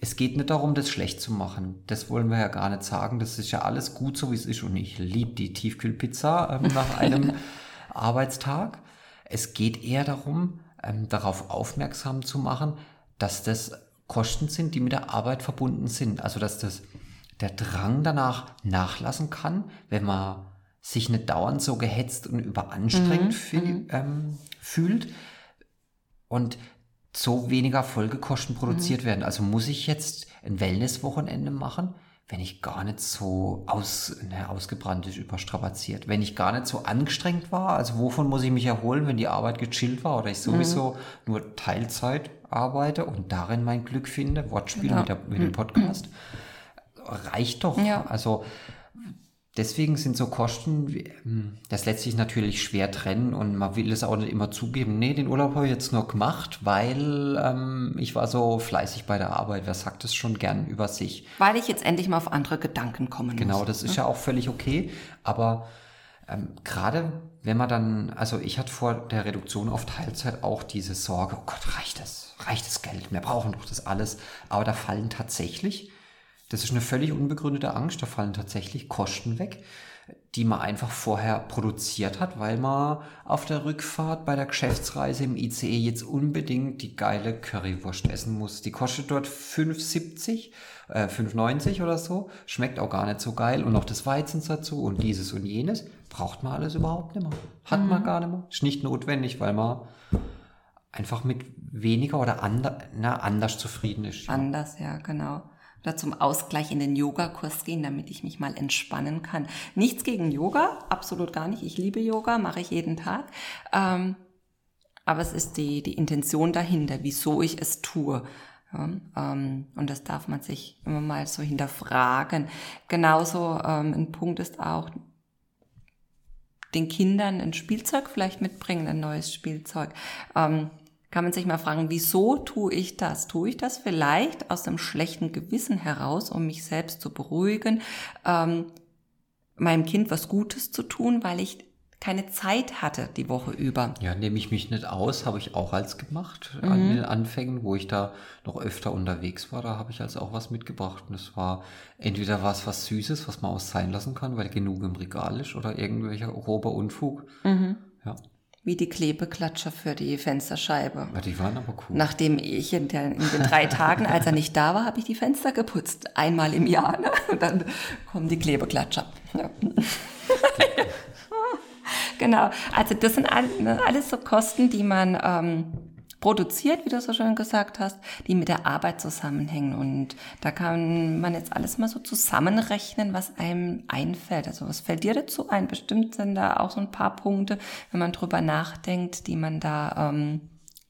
es 0.00 0.16
geht 0.16 0.36
nicht 0.36 0.50
darum, 0.50 0.74
das 0.74 0.88
schlecht 0.88 1.20
zu 1.20 1.32
machen. 1.32 1.82
Das 1.86 2.08
wollen 2.08 2.28
wir 2.28 2.38
ja 2.38 2.48
gar 2.48 2.68
nicht 2.70 2.84
sagen. 2.84 3.18
Das 3.18 3.38
ist 3.38 3.50
ja 3.50 3.62
alles 3.62 3.94
gut, 3.94 4.16
so 4.16 4.30
wie 4.30 4.36
es 4.36 4.46
ist. 4.46 4.62
Und 4.62 4.76
ich 4.76 4.98
liebe 4.98 5.32
die 5.32 5.52
Tiefkühlpizza 5.52 6.60
ähm, 6.62 6.72
nach 6.72 6.96
einem 6.98 7.32
Arbeitstag. 7.90 8.78
Es 9.24 9.54
geht 9.54 9.82
eher 9.82 10.04
darum, 10.04 10.60
ähm, 10.82 11.08
darauf 11.08 11.50
aufmerksam 11.50 12.24
zu 12.24 12.38
machen, 12.38 12.74
dass 13.18 13.42
das 13.42 13.72
Kosten 14.06 14.48
sind, 14.48 14.74
die 14.74 14.80
mit 14.80 14.92
der 14.92 15.10
Arbeit 15.10 15.42
verbunden 15.42 15.88
sind. 15.88 16.22
Also 16.22 16.38
dass 16.38 16.58
das 16.58 16.82
der 17.40 17.50
Drang 17.50 18.02
danach 18.02 18.52
nachlassen 18.62 19.30
kann, 19.30 19.64
wenn 19.90 20.04
man 20.04 20.46
sich 20.80 21.08
nicht 21.08 21.28
dauernd 21.28 21.60
so 21.60 21.76
gehetzt 21.76 22.26
und 22.26 22.38
überanstrengt 22.38 23.34
mhm. 23.52 23.60
mhm. 23.60 23.86
ähm, 23.90 24.38
fühlt. 24.60 25.08
Und 26.28 26.58
so 27.18 27.50
weniger 27.50 27.82
Folgekosten 27.82 28.54
produziert 28.54 29.02
mhm. 29.02 29.06
werden. 29.06 29.22
Also 29.24 29.42
muss 29.42 29.68
ich 29.68 29.86
jetzt 29.86 30.26
ein 30.44 30.60
Wellnesswochenende 30.60 31.50
machen, 31.50 31.94
wenn 32.28 32.40
ich 32.40 32.62
gar 32.62 32.84
nicht 32.84 33.00
so 33.00 33.64
aus, 33.66 34.16
ne, 34.28 34.48
ausgebrannt 34.48 35.06
ist, 35.06 35.16
überstrapaziert, 35.16 36.06
wenn 36.08 36.22
ich 36.22 36.36
gar 36.36 36.52
nicht 36.52 36.66
so 36.66 36.84
angestrengt 36.84 37.50
war, 37.50 37.70
also 37.70 37.98
wovon 37.98 38.28
muss 38.28 38.42
ich 38.42 38.50
mich 38.50 38.66
erholen, 38.66 39.06
wenn 39.06 39.16
die 39.16 39.28
Arbeit 39.28 39.58
gechillt 39.58 40.04
war 40.04 40.18
oder 40.18 40.30
ich 40.30 40.38
sowieso 40.38 40.92
mhm. 40.92 41.32
nur 41.32 41.56
Teilzeit 41.56 42.30
arbeite 42.50 43.06
und 43.06 43.32
darin 43.32 43.64
mein 43.64 43.84
Glück 43.84 44.08
finde, 44.08 44.50
Wortspiel 44.50 44.90
ja. 44.90 44.98
mit, 44.98 45.08
der, 45.08 45.18
mit 45.28 45.40
dem 45.40 45.52
Podcast, 45.52 46.08
reicht 47.04 47.64
doch. 47.64 47.78
Ja. 47.78 48.04
Also 48.06 48.44
deswegen 49.58 49.96
sind 49.96 50.16
so 50.16 50.28
Kosten, 50.28 50.86
hm, 51.24 51.58
das 51.68 51.84
lässt 51.84 52.04
sich 52.04 52.16
natürlich 52.16 52.62
schwer 52.62 52.90
trennen 52.90 53.34
und 53.34 53.56
man 53.56 53.76
will 53.76 53.92
es 53.92 54.04
auch 54.04 54.16
nicht 54.16 54.30
immer 54.30 54.50
zugeben. 54.50 54.98
Nee, 54.98 55.12
den 55.12 55.26
Urlaub 55.26 55.54
habe 55.54 55.66
ich 55.66 55.72
jetzt 55.72 55.92
nur 55.92 56.06
gemacht, 56.06 56.60
weil 56.62 57.36
ähm, 57.42 57.96
ich 57.98 58.14
war 58.14 58.28
so 58.28 58.58
fleißig 58.58 59.04
bei 59.04 59.18
der 59.18 59.36
Arbeit. 59.36 59.64
Wer 59.66 59.74
sagt 59.74 60.04
es 60.04 60.14
schon 60.14 60.38
gern 60.38 60.66
über 60.66 60.88
sich? 60.88 61.26
Weil 61.38 61.56
ich 61.56 61.68
jetzt 61.68 61.84
endlich 61.84 62.08
mal 62.08 62.16
auf 62.16 62.32
andere 62.32 62.58
Gedanken 62.58 63.10
kommen 63.10 63.36
genau, 63.36 63.58
muss. 63.58 63.60
Genau, 63.60 63.64
das 63.66 63.82
ist 63.82 63.90
ne? 63.90 63.96
ja 63.98 64.06
auch 64.06 64.16
völlig 64.16 64.48
okay. 64.48 64.90
Aber 65.24 65.66
ähm, 66.28 66.48
gerade 66.64 67.12
wenn 67.42 67.56
man 67.56 67.68
dann, 67.68 68.10
also 68.10 68.38
ich 68.38 68.58
hatte 68.58 68.72
vor 68.72 68.94
der 68.94 69.24
Reduktion 69.24 69.68
auf 69.68 69.86
Teilzeit 69.86 70.44
auch 70.44 70.62
diese 70.62 70.94
Sorge, 70.94 71.36
oh 71.38 71.42
Gott, 71.46 71.76
reicht 71.76 72.00
das? 72.00 72.34
Reicht 72.40 72.66
das 72.66 72.82
Geld? 72.82 73.10
Wir 73.10 73.20
brauchen 73.20 73.52
doch 73.52 73.64
das 73.64 73.86
alles. 73.86 74.18
Aber 74.48 74.64
da 74.64 74.72
fallen 74.72 75.10
tatsächlich 75.10 75.90
das 76.48 76.64
ist 76.64 76.70
eine 76.70 76.80
völlig 76.80 77.12
unbegründete 77.12 77.74
Angst. 77.74 78.00
Da 78.02 78.06
fallen 78.06 78.32
tatsächlich 78.32 78.88
Kosten 78.88 79.38
weg, 79.38 79.62
die 80.34 80.44
man 80.44 80.60
einfach 80.60 80.90
vorher 80.90 81.40
produziert 81.40 82.20
hat, 82.20 82.38
weil 82.38 82.56
man 82.56 82.98
auf 83.24 83.44
der 83.44 83.66
Rückfahrt 83.66 84.24
bei 84.24 84.34
der 84.34 84.46
Geschäftsreise 84.46 85.24
im 85.24 85.36
ICE 85.36 85.76
jetzt 85.76 86.02
unbedingt 86.02 86.80
die 86.80 86.96
geile 86.96 87.38
Currywurst 87.38 88.08
essen 88.08 88.38
muss. 88.38 88.62
Die 88.62 88.72
kostet 88.72 89.10
dort 89.10 89.26
5,70, 89.26 90.50
äh, 90.88 91.08
5,90 91.08 91.82
oder 91.82 91.98
so. 91.98 92.30
Schmeckt 92.46 92.78
auch 92.78 92.88
gar 92.88 93.04
nicht 93.04 93.20
so 93.20 93.32
geil. 93.32 93.62
Und 93.62 93.74
noch 93.74 93.84
das 93.84 94.06
Weizen 94.06 94.42
dazu 94.46 94.82
und 94.82 95.02
dieses 95.02 95.34
und 95.34 95.44
jenes. 95.44 95.84
Braucht 96.08 96.42
man 96.42 96.54
alles 96.54 96.74
überhaupt 96.74 97.14
nicht 97.14 97.28
mehr. 97.28 97.38
Hat 97.64 97.80
mhm. 97.80 97.88
man 97.88 98.04
gar 98.04 98.20
nicht 98.20 98.30
mehr. 98.30 98.46
Ist 98.50 98.62
nicht 98.62 98.82
notwendig, 98.82 99.38
weil 99.38 99.52
man 99.52 99.82
einfach 100.92 101.24
mit 101.24 101.44
weniger 101.70 102.18
oder 102.18 102.42
ander, 102.42 102.78
na, 102.96 103.16
anders 103.16 103.58
zufrieden 103.58 104.06
ist. 104.06 104.26
Ja. 104.26 104.32
Anders, 104.32 104.78
ja, 104.78 104.96
genau 104.96 105.42
oder 105.82 105.96
zum 105.96 106.12
Ausgleich 106.12 106.70
in 106.70 106.80
den 106.80 106.96
Yogakurs 106.96 107.64
gehen, 107.64 107.82
damit 107.82 108.10
ich 108.10 108.24
mich 108.24 108.40
mal 108.40 108.56
entspannen 108.56 109.22
kann. 109.22 109.46
Nichts 109.74 110.04
gegen 110.04 110.32
Yoga, 110.32 110.78
absolut 110.88 111.32
gar 111.32 111.48
nicht. 111.48 111.62
Ich 111.62 111.78
liebe 111.78 112.00
Yoga, 112.00 112.38
mache 112.38 112.60
ich 112.60 112.70
jeden 112.70 112.96
Tag. 112.96 113.26
Ähm, 113.72 114.16
aber 115.04 115.22
es 115.22 115.32
ist 115.32 115.56
die, 115.56 115.82
die 115.82 115.94
Intention 115.94 116.52
dahinter, 116.52 116.98
wieso 117.02 117.40
ich 117.40 117.60
es 117.60 117.80
tue. 117.80 118.22
Ja, 118.72 118.90
ähm, 119.16 119.66
und 119.74 119.88
das 119.88 120.04
darf 120.04 120.28
man 120.28 120.42
sich 120.42 120.78
immer 120.84 121.00
mal 121.00 121.26
so 121.26 121.42
hinterfragen. 121.42 122.48
Genauso 122.88 123.58
ähm, 123.64 123.94
ein 123.94 124.12
Punkt 124.12 124.40
ist 124.40 124.60
auch, 124.60 124.90
den 126.74 126.88
Kindern 126.88 127.40
ein 127.40 127.54
Spielzeug 127.54 128.10
vielleicht 128.10 128.42
mitbringen, 128.42 128.86
ein 128.86 129.00
neues 129.00 129.32
Spielzeug. 129.32 129.90
Ähm, 130.34 130.70
kann 131.10 131.24
man 131.24 131.32
sich 131.32 131.46
mal 131.46 131.58
fragen, 131.58 131.90
wieso 131.90 132.36
tue 132.36 132.72
ich 132.74 132.96
das? 132.96 133.26
Tue 133.26 133.50
ich 133.50 133.56
das 133.56 133.78
vielleicht 133.78 134.50
aus 134.50 134.66
einem 134.66 134.78
schlechten 134.78 135.32
Gewissen 135.32 135.78
heraus, 135.78 136.30
um 136.30 136.46
mich 136.46 136.64
selbst 136.64 137.00
zu 137.00 137.12
beruhigen, 137.12 137.80
ähm, 138.24 138.66
meinem 139.56 139.84
Kind 139.84 140.10
was 140.10 140.28
Gutes 140.28 140.70
zu 140.70 140.82
tun, 140.82 141.24
weil 141.24 141.40
ich 141.40 141.68
keine 142.00 142.26
Zeit 142.26 142.80
hatte 142.80 143.08
die 143.16 143.28
Woche 143.28 143.50
über. 143.50 143.94
Ja, 144.00 144.14
nehme 144.14 144.38
ich 144.38 144.52
mich 144.52 144.70
nicht 144.70 144.86
aus, 144.86 145.26
habe 145.26 145.38
ich 145.38 145.56
auch 145.56 145.72
als 145.72 145.98
gemacht 145.98 146.56
mhm. 146.62 146.68
an 146.70 146.88
den 146.88 147.04
Anfängen, 147.04 147.64
wo 147.64 147.74
ich 147.74 147.88
da 147.88 148.12
noch 148.44 148.60
öfter 148.60 148.92
unterwegs 148.92 149.50
war, 149.50 149.62
da 149.62 149.76
habe 149.78 149.90
ich 149.90 150.00
also 150.00 150.20
auch 150.20 150.32
was 150.32 150.50
mitgebracht. 150.50 151.04
Und 151.08 151.16
es 151.16 151.36
war 151.36 151.64
entweder 151.98 152.42
was 152.42 152.68
was 152.68 152.86
Süßes, 152.86 153.26
was 153.26 153.42
man 153.42 153.50
auch 153.50 153.60
sein 153.60 153.90
lassen 153.90 154.14
kann, 154.14 154.36
weil 154.36 154.48
genug 154.48 154.84
im 154.84 154.94
Regal 154.94 155.40
ist, 155.40 155.56
oder 155.56 155.76
irgendwelcher 155.76 156.28
grober 156.28 156.70
Unfug. 156.70 157.26
Mhm. 157.42 157.76
Ja. 158.04 158.14
Wie 158.64 158.76
die 158.76 158.88
Klebeklatscher 158.88 159.70
für 159.70 159.94
die 159.94 160.18
Fensterscheibe. 160.18 161.08
Ja, 161.14 161.20
die 161.20 161.38
waren 161.38 161.56
aber 161.56 161.74
cool. 161.76 161.96
Nachdem 161.96 162.38
ich 162.38 162.72
in, 162.72 162.88
der, 162.88 163.06
in 163.06 163.18
den 163.18 163.42
drei 163.42 163.66
Tagen, 163.66 164.06
als 164.06 164.26
er 164.26 164.32
nicht 164.32 164.56
da 164.56 164.74
war, 164.74 164.84
habe 164.84 164.98
ich 164.98 165.04
die 165.04 165.14
Fenster 165.14 165.52
geputzt. 165.52 166.16
Einmal 166.16 166.52
im 166.54 166.66
Jahr. 166.66 167.00
Ne? 167.00 167.10
Und 167.30 167.42
dann 167.42 167.64
kommen 168.10 168.28
die 168.28 168.38
Klebeklatscher. 168.38 169.06
Ja. 169.34 169.50
genau. 172.18 172.50
Also 172.74 172.94
das 172.94 173.14
sind 173.14 173.28
ne, 173.60 173.80
alles 173.86 174.10
so 174.10 174.16
Kosten, 174.16 174.70
die 174.70 174.82
man 174.82 175.18
ähm, 175.22 175.87
produziert, 176.20 176.84
wie 176.84 176.90
du 176.90 177.00
so 177.00 177.12
schön 177.12 177.34
gesagt 177.34 177.78
hast, 177.78 177.98
die 178.26 178.34
mit 178.34 178.48
der 178.48 178.66
Arbeit 178.66 179.00
zusammenhängen. 179.00 179.74
Und 179.74 180.16
da 180.40 180.50
kann 180.50 181.20
man 181.20 181.34
jetzt 181.34 181.52
alles 181.52 181.78
mal 181.78 181.88
so 181.88 182.00
zusammenrechnen, 182.00 183.12
was 183.12 183.36
einem 183.38 183.84
einfällt. 183.88 184.48
Also 184.48 184.68
was 184.68 184.80
fällt 184.80 185.04
dir 185.04 185.14
dazu 185.14 185.48
ein? 185.48 185.68
Bestimmt 185.68 186.14
sind 186.14 186.34
da 186.34 186.56
auch 186.56 186.70
so 186.70 186.80
ein 186.80 186.90
paar 186.90 187.14
Punkte, 187.16 187.58
wenn 187.90 188.00
man 188.00 188.12
drüber 188.12 188.40
nachdenkt, 188.40 189.26
die 189.26 189.36
man 189.36 189.60
da 189.60 190.10
ähm, 190.10 190.40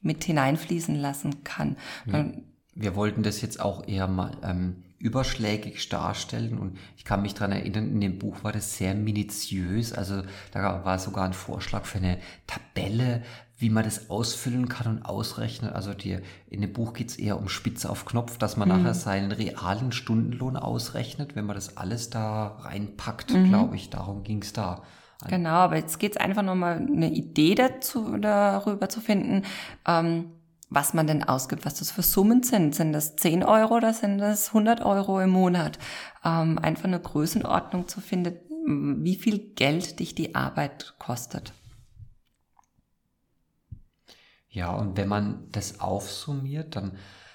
mit 0.00 0.24
hineinfließen 0.24 0.94
lassen 0.94 1.44
kann. 1.44 1.76
Ja. 2.06 2.26
Wir 2.74 2.94
wollten 2.94 3.24
das 3.24 3.40
jetzt 3.40 3.60
auch 3.60 3.86
eher 3.88 4.06
mal 4.06 4.36
ähm, 4.44 4.84
überschlägig 4.98 5.88
darstellen 5.88 6.58
und 6.58 6.78
ich 6.96 7.04
kann 7.04 7.22
mich 7.22 7.34
dran 7.34 7.52
erinnern, 7.52 7.90
in 7.90 8.00
dem 8.00 8.18
Buch 8.18 8.42
war 8.42 8.52
das 8.52 8.76
sehr 8.76 8.94
minutiös, 8.94 9.92
also 9.92 10.22
da 10.52 10.84
war 10.84 10.98
sogar 10.98 11.24
ein 11.24 11.32
Vorschlag 11.32 11.84
für 11.84 11.98
eine 11.98 12.18
Tabelle, 12.46 13.22
wie 13.58 13.70
man 13.70 13.84
das 13.84 14.08
ausfüllen 14.08 14.68
kann 14.68 14.86
und 14.86 15.02
ausrechnen. 15.02 15.72
Also 15.72 15.92
die, 15.92 16.18
in 16.48 16.60
dem 16.60 16.72
Buch 16.72 16.92
geht's 16.92 17.16
eher 17.16 17.38
um 17.38 17.48
Spitze 17.48 17.90
auf 17.90 18.04
Knopf, 18.04 18.38
dass 18.38 18.56
man 18.56 18.68
mhm. 18.68 18.76
nachher 18.76 18.94
seinen 18.94 19.32
realen 19.32 19.90
Stundenlohn 19.90 20.56
ausrechnet, 20.56 21.34
wenn 21.34 21.44
man 21.44 21.56
das 21.56 21.76
alles 21.76 22.08
da 22.08 22.58
reinpackt, 22.60 23.32
mhm. 23.32 23.48
glaube 23.48 23.76
ich. 23.76 23.90
Darum 23.90 24.22
ging's 24.22 24.52
da. 24.52 24.82
Genau, 25.26 25.50
aber 25.50 25.76
jetzt 25.76 25.98
geht's 25.98 26.16
einfach 26.16 26.42
nochmal 26.42 26.76
eine 26.76 27.10
Idee 27.10 27.56
dazu, 27.56 28.16
darüber 28.18 28.88
zu 28.88 29.00
finden, 29.00 29.42
ähm, 29.84 30.26
was 30.70 30.94
man 30.94 31.08
denn 31.08 31.24
ausgibt, 31.24 31.66
was 31.66 31.80
das 31.80 31.90
für 31.90 32.02
Summen 32.02 32.44
sind. 32.44 32.76
Sind 32.76 32.92
das 32.92 33.16
10 33.16 33.42
Euro 33.42 33.76
oder 33.76 33.92
sind 33.92 34.18
das 34.18 34.48
100 34.48 34.82
Euro 34.84 35.20
im 35.20 35.30
Monat? 35.30 35.80
Ähm, 36.24 36.58
einfach 36.58 36.84
eine 36.84 37.00
Größenordnung 37.00 37.88
zu 37.88 38.00
finden, 38.00 38.36
wie 39.02 39.16
viel 39.16 39.38
Geld 39.38 39.98
dich 39.98 40.14
die 40.14 40.36
Arbeit 40.36 40.94
kostet. 40.98 41.52
Ja, 44.50 44.70
und 44.70 44.96
wenn 44.96 45.08
man 45.08 45.48
das 45.52 45.80
aufsummiert, 45.80 46.76
dann 46.76 46.92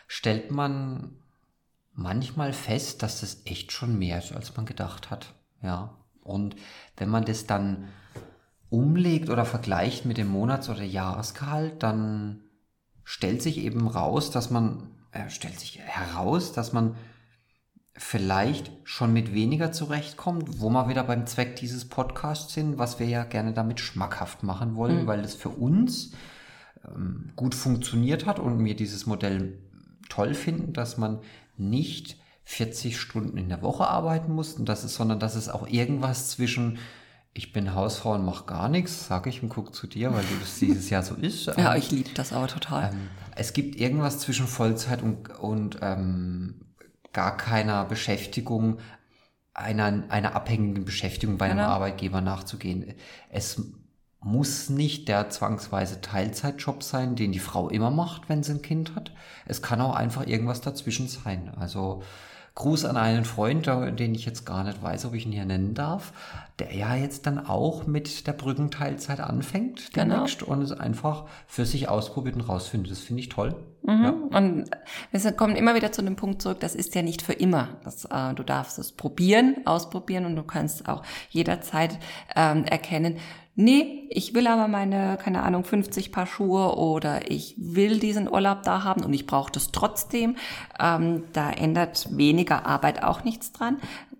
stellt 0.07 0.51
man 0.51 1.15
manchmal 1.93 2.53
fest, 2.53 3.03
dass 3.03 3.21
das 3.21 3.41
echt 3.45 3.71
schon 3.71 3.97
mehr 3.99 4.17
ist, 4.17 4.31
als 4.31 4.55
man 4.55 4.65
gedacht 4.65 5.11
hat. 5.11 5.33
Ja. 5.61 5.97
Und 6.21 6.55
wenn 6.97 7.09
man 7.09 7.25
das 7.25 7.45
dann 7.45 7.89
umlegt 8.69 9.29
oder 9.29 9.45
vergleicht 9.45 10.05
mit 10.05 10.17
dem 10.17 10.29
Monats- 10.29 10.69
oder 10.69 10.83
Jahresgehalt, 10.83 11.83
dann 11.83 12.41
stellt 13.03 13.41
sich 13.41 13.59
eben 13.59 13.87
raus, 13.87 14.31
dass 14.31 14.49
man, 14.49 14.89
äh, 15.11 15.29
stellt 15.29 15.59
sich 15.59 15.79
heraus, 15.79 16.53
dass 16.53 16.73
man 16.73 16.95
vielleicht 17.95 18.71
schon 18.83 19.13
mit 19.13 19.33
weniger 19.33 19.71
zurechtkommt, 19.71 20.59
wo 20.59 20.69
wir 20.69 20.89
wieder 20.89 21.03
beim 21.03 21.27
Zweck 21.27 21.57
dieses 21.57 21.87
Podcasts 21.87 22.53
sind, 22.53 22.79
was 22.79 22.99
wir 22.99 23.07
ja 23.07 23.23
gerne 23.23 23.53
damit 23.53 23.79
schmackhaft 23.79 24.41
machen 24.41 24.75
wollen, 24.75 25.03
mhm. 25.03 25.07
weil 25.07 25.19
es 25.19 25.35
für 25.35 25.49
uns 25.49 26.13
gut 27.35 27.55
funktioniert 27.55 28.25
hat 28.25 28.39
und 28.39 28.57
mir 28.57 28.75
dieses 28.75 29.05
Modell 29.05 29.57
toll 30.09 30.33
finden, 30.33 30.73
dass 30.73 30.97
man 30.97 31.19
nicht 31.57 32.17
40 32.43 32.99
Stunden 32.99 33.37
in 33.37 33.49
der 33.49 33.61
Woche 33.61 33.87
arbeiten 33.87 34.33
muss, 34.33 34.53
und 34.53 34.67
das 34.67 34.83
ist, 34.83 34.95
sondern 34.95 35.19
dass 35.19 35.35
es 35.35 35.49
auch 35.49 35.67
irgendwas 35.67 36.29
zwischen 36.29 36.77
ich 37.35 37.51
bin 37.51 37.73
Hausfrau 37.73 38.13
und 38.13 38.25
mache 38.25 38.45
gar 38.45 38.69
nichts, 38.69 39.07
sage 39.07 39.29
ich 39.29 39.41
und 39.41 39.49
gucke 39.49 39.71
zu 39.71 39.87
dir, 39.87 40.13
weil 40.13 40.23
du 40.23 40.35
das 40.39 40.59
dieses 40.59 40.89
Jahr 40.91 41.01
so 41.01 41.15
ist. 41.15 41.47
ja, 41.57 41.75
ich 41.75 41.89
liebe 41.89 42.11
das 42.13 42.31
aber 42.31 42.47
total. 42.47 42.91
Ähm, 42.93 43.09
es 43.35 43.53
gibt 43.53 43.75
irgendwas 43.75 44.19
zwischen 44.19 44.45
Vollzeit 44.45 45.01
und, 45.01 45.29
und 45.39 45.79
ähm, 45.81 46.61
gar 47.11 47.35
keiner 47.35 47.85
Beschäftigung, 47.85 48.77
einer, 49.55 50.03
einer 50.09 50.35
abhängigen 50.35 50.85
Beschäftigung 50.85 51.39
bei 51.39 51.45
einem 51.45 51.57
genau. 51.57 51.69
Arbeitgeber 51.69 52.21
nachzugehen. 52.21 52.93
Es 53.29 53.61
muss 54.23 54.69
nicht 54.69 55.07
der 55.07 55.29
zwangsweise 55.29 56.01
Teilzeitjob 56.01 56.83
sein, 56.83 57.15
den 57.15 57.31
die 57.31 57.39
Frau 57.39 57.69
immer 57.69 57.91
macht, 57.91 58.29
wenn 58.29 58.43
sie 58.43 58.53
ein 58.53 58.61
Kind 58.61 58.95
hat. 58.95 59.11
Es 59.45 59.61
kann 59.61 59.81
auch 59.81 59.95
einfach 59.95 60.25
irgendwas 60.25 60.61
dazwischen 60.61 61.07
sein. 61.07 61.51
Also 61.59 62.01
Gruß 62.55 62.85
an 62.85 62.97
einen 62.97 63.25
Freund, 63.25 63.65
den 63.65 64.13
ich 64.13 64.25
jetzt 64.25 64.45
gar 64.45 64.63
nicht 64.63 64.81
weiß, 64.81 65.05
ob 65.05 65.15
ich 65.15 65.25
ihn 65.25 65.31
hier 65.31 65.45
nennen 65.45 65.73
darf, 65.73 66.13
der 66.59 66.75
ja 66.75 66.95
jetzt 66.95 67.25
dann 67.25 67.47
auch 67.47 67.87
mit 67.87 68.27
der 68.27 68.33
Brückenteilzeit 68.33 69.19
anfängt 69.19 69.91
genau. 69.91 70.27
und 70.45 70.61
es 70.61 70.71
einfach 70.71 71.25
für 71.47 71.65
sich 71.65 71.89
ausprobiert 71.89 72.35
und 72.35 72.41
rausfindet. 72.41 72.91
Das 72.91 72.99
finde 72.99 73.21
ich 73.21 73.29
toll. 73.29 73.55
Mhm. 73.81 74.03
Ja. 74.03 74.37
Und 74.37 74.65
wir 75.11 75.31
kommen 75.31 75.55
immer 75.55 75.73
wieder 75.73 75.91
zu 75.91 76.03
dem 76.03 76.15
Punkt 76.15 76.43
zurück, 76.43 76.59
das 76.59 76.75
ist 76.75 76.93
ja 76.93 77.01
nicht 77.01 77.23
für 77.23 77.33
immer. 77.33 77.69
Das, 77.83 78.05
äh, 78.05 78.35
du 78.35 78.43
darfst 78.43 78.77
es 78.77 78.91
probieren, 78.91 79.57
ausprobieren 79.65 80.27
und 80.27 80.35
du 80.35 80.43
kannst 80.43 80.87
auch 80.87 81.01
jederzeit 81.31 81.97
ähm, 82.35 82.65
erkennen, 82.65 83.17
nee, 83.55 84.07
ich 84.09 84.33
will 84.33 84.47
aber 84.47 84.67
meine, 84.67 85.17
keine 85.21 85.43
Ahnung, 85.43 85.63
50 85.63 86.11
Paar 86.11 86.25
Schuhe 86.25 86.75
oder 86.75 87.29
ich 87.31 87.55
will 87.57 87.99
diesen 87.99 88.29
Urlaub 88.29 88.63
da 88.63 88.83
haben 88.83 89.03
und 89.03 89.13
ich 89.13 89.27
brauche 89.27 89.51
das 89.51 89.71
trotzdem. 89.71 90.35
Ähm, 90.79 91.23
da 91.33 91.51
ändert 91.51 92.07
weniger 92.15 92.65
Arbeit 92.65 93.03
auch 93.03 93.23
nichts 93.23 93.51
dran. 93.51 93.77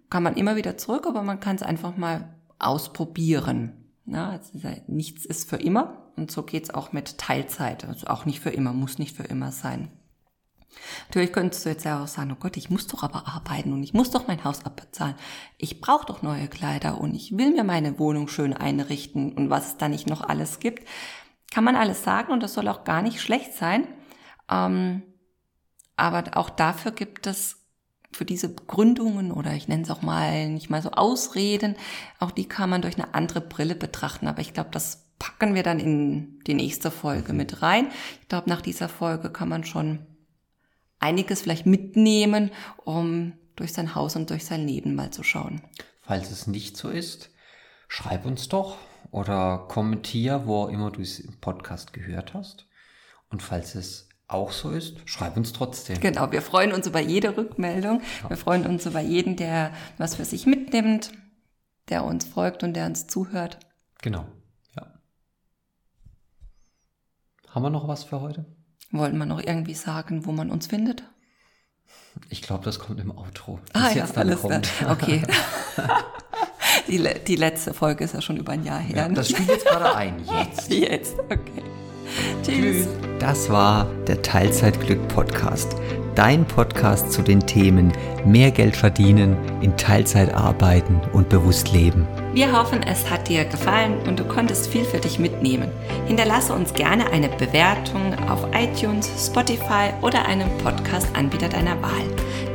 Kann 0.10 0.24
man 0.24 0.36
immer 0.36 0.56
wieder 0.56 0.78
zurück, 0.78 1.08
aber 1.08 1.24
man 1.24 1.40
kann 1.40 1.56
es 1.56 1.64
einfach 1.64 1.98
mal 1.98 2.34
ausprobieren. 2.60 3.74
Ja, 4.06 4.30
also 4.32 4.52
nichts 4.88 5.26
ist 5.26 5.50
für 5.50 5.58
immer 5.58 6.12
und 6.16 6.32
so 6.32 6.44
geht's 6.44 6.70
auch 6.70 6.92
mit 6.92 7.18
Teilzeit. 7.18 7.86
Also 7.86 8.08
auch 8.08 8.26
nicht 8.26 8.40
für 8.40 8.50
immer, 8.50 8.74
muss 8.74 9.00
nicht 9.00 9.16
für 9.16 9.24
immer 9.24 9.52
sein. 9.52 9.90
Natürlich 11.08 11.32
könntest 11.32 11.66
du 11.66 11.70
jetzt 11.70 11.86
ja 11.86 12.04
auch 12.04 12.08
sagen, 12.08 12.32
oh 12.32 12.40
Gott, 12.40 12.58
ich 12.58 12.70
muss 12.70 12.88
doch 12.88 13.04
aber 13.04 13.28
arbeiten 13.28 13.74
und 13.74 13.84
ich 13.84 13.94
muss 13.94 14.12
doch 14.12 14.28
mein 14.28 14.44
Haus 14.44 14.66
abbezahlen. 14.66 15.16
Ich 15.58 15.82
brauche 15.82 16.06
doch 16.06 16.22
neue 16.22 16.48
Kleider 16.48 17.00
und 17.00 17.14
ich 17.14 17.38
will 17.38 17.52
mir 17.52 17.64
meine 17.64 18.00
Wohnung 18.00 18.28
schön 18.28 18.54
einrichten 18.54 19.34
und 19.34 19.50
was 19.50 19.68
es 19.68 19.78
da 19.78 19.88
nicht 19.88 20.08
noch 20.08 20.22
alles 20.22 20.60
gibt. 20.60 20.88
Kann 21.52 21.64
man 21.64 21.76
alles 21.76 22.04
sagen 22.04 22.34
und 22.34 22.42
das 22.42 22.54
soll 22.54 22.68
auch 22.68 22.84
gar 22.84 23.02
nicht 23.02 23.22
schlecht 23.22 23.54
sein. 23.54 23.88
Ähm, 24.50 25.04
aber 25.96 26.38
auch 26.38 26.50
dafür 26.50 26.92
gibt 26.92 27.28
es 27.28 27.60
für 28.12 28.26
diese 28.26 28.50
Begründungen 28.50 29.32
oder 29.32 29.54
ich 29.54 29.68
nenne 29.68 29.84
es 29.84 29.90
auch 29.90 30.02
mal 30.02 30.50
nicht 30.50 30.70
mal 30.70 30.82
so 30.82 30.92
Ausreden, 30.92 31.76
auch 32.20 32.32
die 32.32 32.48
kann 32.48 32.70
man 32.70 32.82
durch 32.82 32.96
eine 32.96 33.14
andere 33.14 33.42
Brille 33.42 33.76
betrachten. 33.76 34.28
Aber 34.28 34.42
ich 34.42 34.54
glaube, 34.54 34.70
das 34.72 35.04
packen 35.20 35.56
wir 35.56 35.64
dann 35.64 35.80
in 35.80 36.40
die 36.46 36.54
nächste 36.54 36.92
Folge 36.92 37.34
mit 37.34 37.62
rein. 37.62 37.88
Ich 38.22 38.28
glaube, 38.28 38.50
nach 38.50 38.62
dieser 38.62 38.90
Folge 38.90 39.32
kann 39.32 39.50
man 39.50 39.64
schon 39.64 40.00
einiges 41.04 41.42
vielleicht 41.42 41.66
mitnehmen, 41.66 42.52
um 42.84 43.34
durch 43.56 43.74
sein 43.74 43.94
Haus 43.94 44.16
und 44.16 44.30
durch 44.30 44.46
sein 44.46 44.66
Leben 44.66 44.96
mal 44.96 45.12
zu 45.12 45.22
schauen. 45.22 45.62
Falls 46.02 46.32
es 46.32 46.48
nicht 46.48 46.78
so 46.78 46.90
ist, 46.90 47.30
schreib 47.88 48.26
uns 48.26 48.50
doch 48.50 48.78
oder 49.12 49.66
kommentier, 49.68 50.44
wo 50.46 50.68
immer 50.68 50.92
du 50.92 51.02
es 51.02 51.20
im 51.20 51.40
Podcast 51.40 51.94
gehört 51.94 52.34
hast. 52.34 52.68
Und 53.30 53.44
falls 53.44 53.76
es 53.76 54.10
auch 54.28 54.52
so 54.52 54.72
ist, 54.72 54.98
schreib 55.06 55.38
uns 55.38 55.54
trotzdem. 55.54 56.00
Genau, 56.00 56.32
wir 56.32 56.42
freuen 56.42 56.72
uns 56.72 56.88
über 56.88 57.00
jede 57.00 57.38
Rückmeldung. 57.38 58.02
Ja. 58.24 58.30
Wir 58.30 58.38
freuen 58.38 58.66
uns 58.66 58.86
über 58.86 59.02
jeden, 59.02 59.36
der 59.36 59.74
was 59.98 60.16
für 60.16 60.26
sich 60.26 60.46
mitnimmt, 60.46 61.12
der 61.90 62.06
uns 62.06 62.26
folgt 62.26 62.64
und 62.64 62.74
der 62.74 62.86
uns 62.86 63.08
zuhört. 63.08 63.60
Genau, 64.02 64.26
ja. 64.76 65.00
Haben 67.50 67.64
wir 67.64 67.70
noch 67.70 67.88
was 67.88 68.04
für 68.04 68.22
heute? 68.22 68.46
Wollen 68.94 69.18
wir 69.18 69.26
noch 69.26 69.42
irgendwie 69.42 69.74
sagen, 69.74 70.26
wo 70.26 70.32
man 70.32 70.52
uns 70.52 70.68
findet? 70.68 71.04
Ich 72.30 72.44
glaube, 72.44 72.64
das 72.64 72.78
kommt 72.78 73.00
im 73.00 73.10
Outro. 73.10 73.60
Ah 73.74 73.90
ja, 73.90 74.06
alles 74.16 74.42
kommt. 74.42 74.70
Da. 74.80 74.92
Okay. 74.92 75.24
die, 76.88 77.04
die 77.28 77.36
letzte 77.36 77.74
Folge 77.74 78.04
ist 78.04 78.14
ja 78.14 78.22
schon 78.22 78.38
über 78.38 78.52
ein 78.52 78.64
Jahr 78.64 78.80
her. 78.80 78.96
Ja, 78.96 79.10
das 79.10 79.30
spielt 79.30 79.50
jetzt 79.50 79.66
gerade 79.66 79.96
ein. 79.96 80.24
Jetzt. 80.24 80.72
Jetzt, 80.72 81.20
okay. 81.20 81.64
Tschüss. 82.44 82.88
Das 83.20 83.50
war 83.50 83.86
der 84.06 84.22
Teilzeitglück 84.22 85.08
Podcast. 85.08 85.76
Dein 86.16 86.46
Podcast 86.46 87.12
zu 87.12 87.22
den 87.22 87.40
Themen 87.40 87.92
mehr 88.26 88.52
Geld 88.52 88.76
verdienen, 88.76 89.36
in 89.62 89.76
Teilzeit 89.78 90.34
arbeiten 90.34 91.02
und 91.12 91.30
bewusst 91.30 91.74
leben. 91.74 92.08
Wir 92.34 92.52
hoffen, 92.52 92.84
es 92.84 93.10
hat 93.10 93.30
dir 93.30 93.46
gefallen 93.46 93.96
und 94.08 94.20
du 94.20 94.24
konntest 94.24 94.68
viel 94.68 94.84
für 94.84 95.00
dich 95.00 95.20
mitnehmen. 95.20 95.70
Hinterlasse 96.08 96.54
uns 96.54 96.74
gerne 96.74 97.12
eine 97.12 97.30
Bewertung 97.30 98.14
auf 98.30 98.48
iTunes, 98.54 99.10
Spotify 99.26 99.90
oder 100.02 100.26
einem 100.26 100.50
Podcast-Anbieter 100.64 101.50
deiner 101.50 101.82
Wahl. 101.82 102.04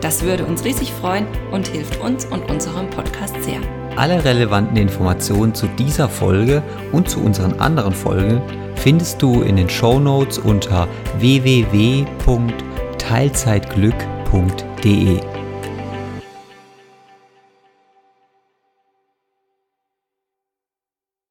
Das 0.01 0.23
würde 0.23 0.45
uns 0.45 0.65
riesig 0.65 0.93
freuen 0.93 1.27
und 1.51 1.67
hilft 1.69 2.01
uns 2.01 2.25
und 2.25 2.49
unserem 2.51 2.89
Podcast 2.91 3.43
sehr. 3.43 3.61
Alle 3.97 4.25
relevanten 4.25 4.77
Informationen 4.77 5.55
zu 5.55 5.67
dieser 5.67 6.09
Folge 6.09 6.63
und 6.93 7.09
zu 7.11 7.21
unseren 7.21 7.59
anderen 7.59 7.93
Folgen 7.93 8.41
findest 8.77 9.21
du 9.21 9.43
in 9.43 9.57
den 9.57 9.69
Show 9.69 9.99
Notes 9.99 10.39
unter 10.39 10.87
www.teilzeitglück.de. 13.09 15.38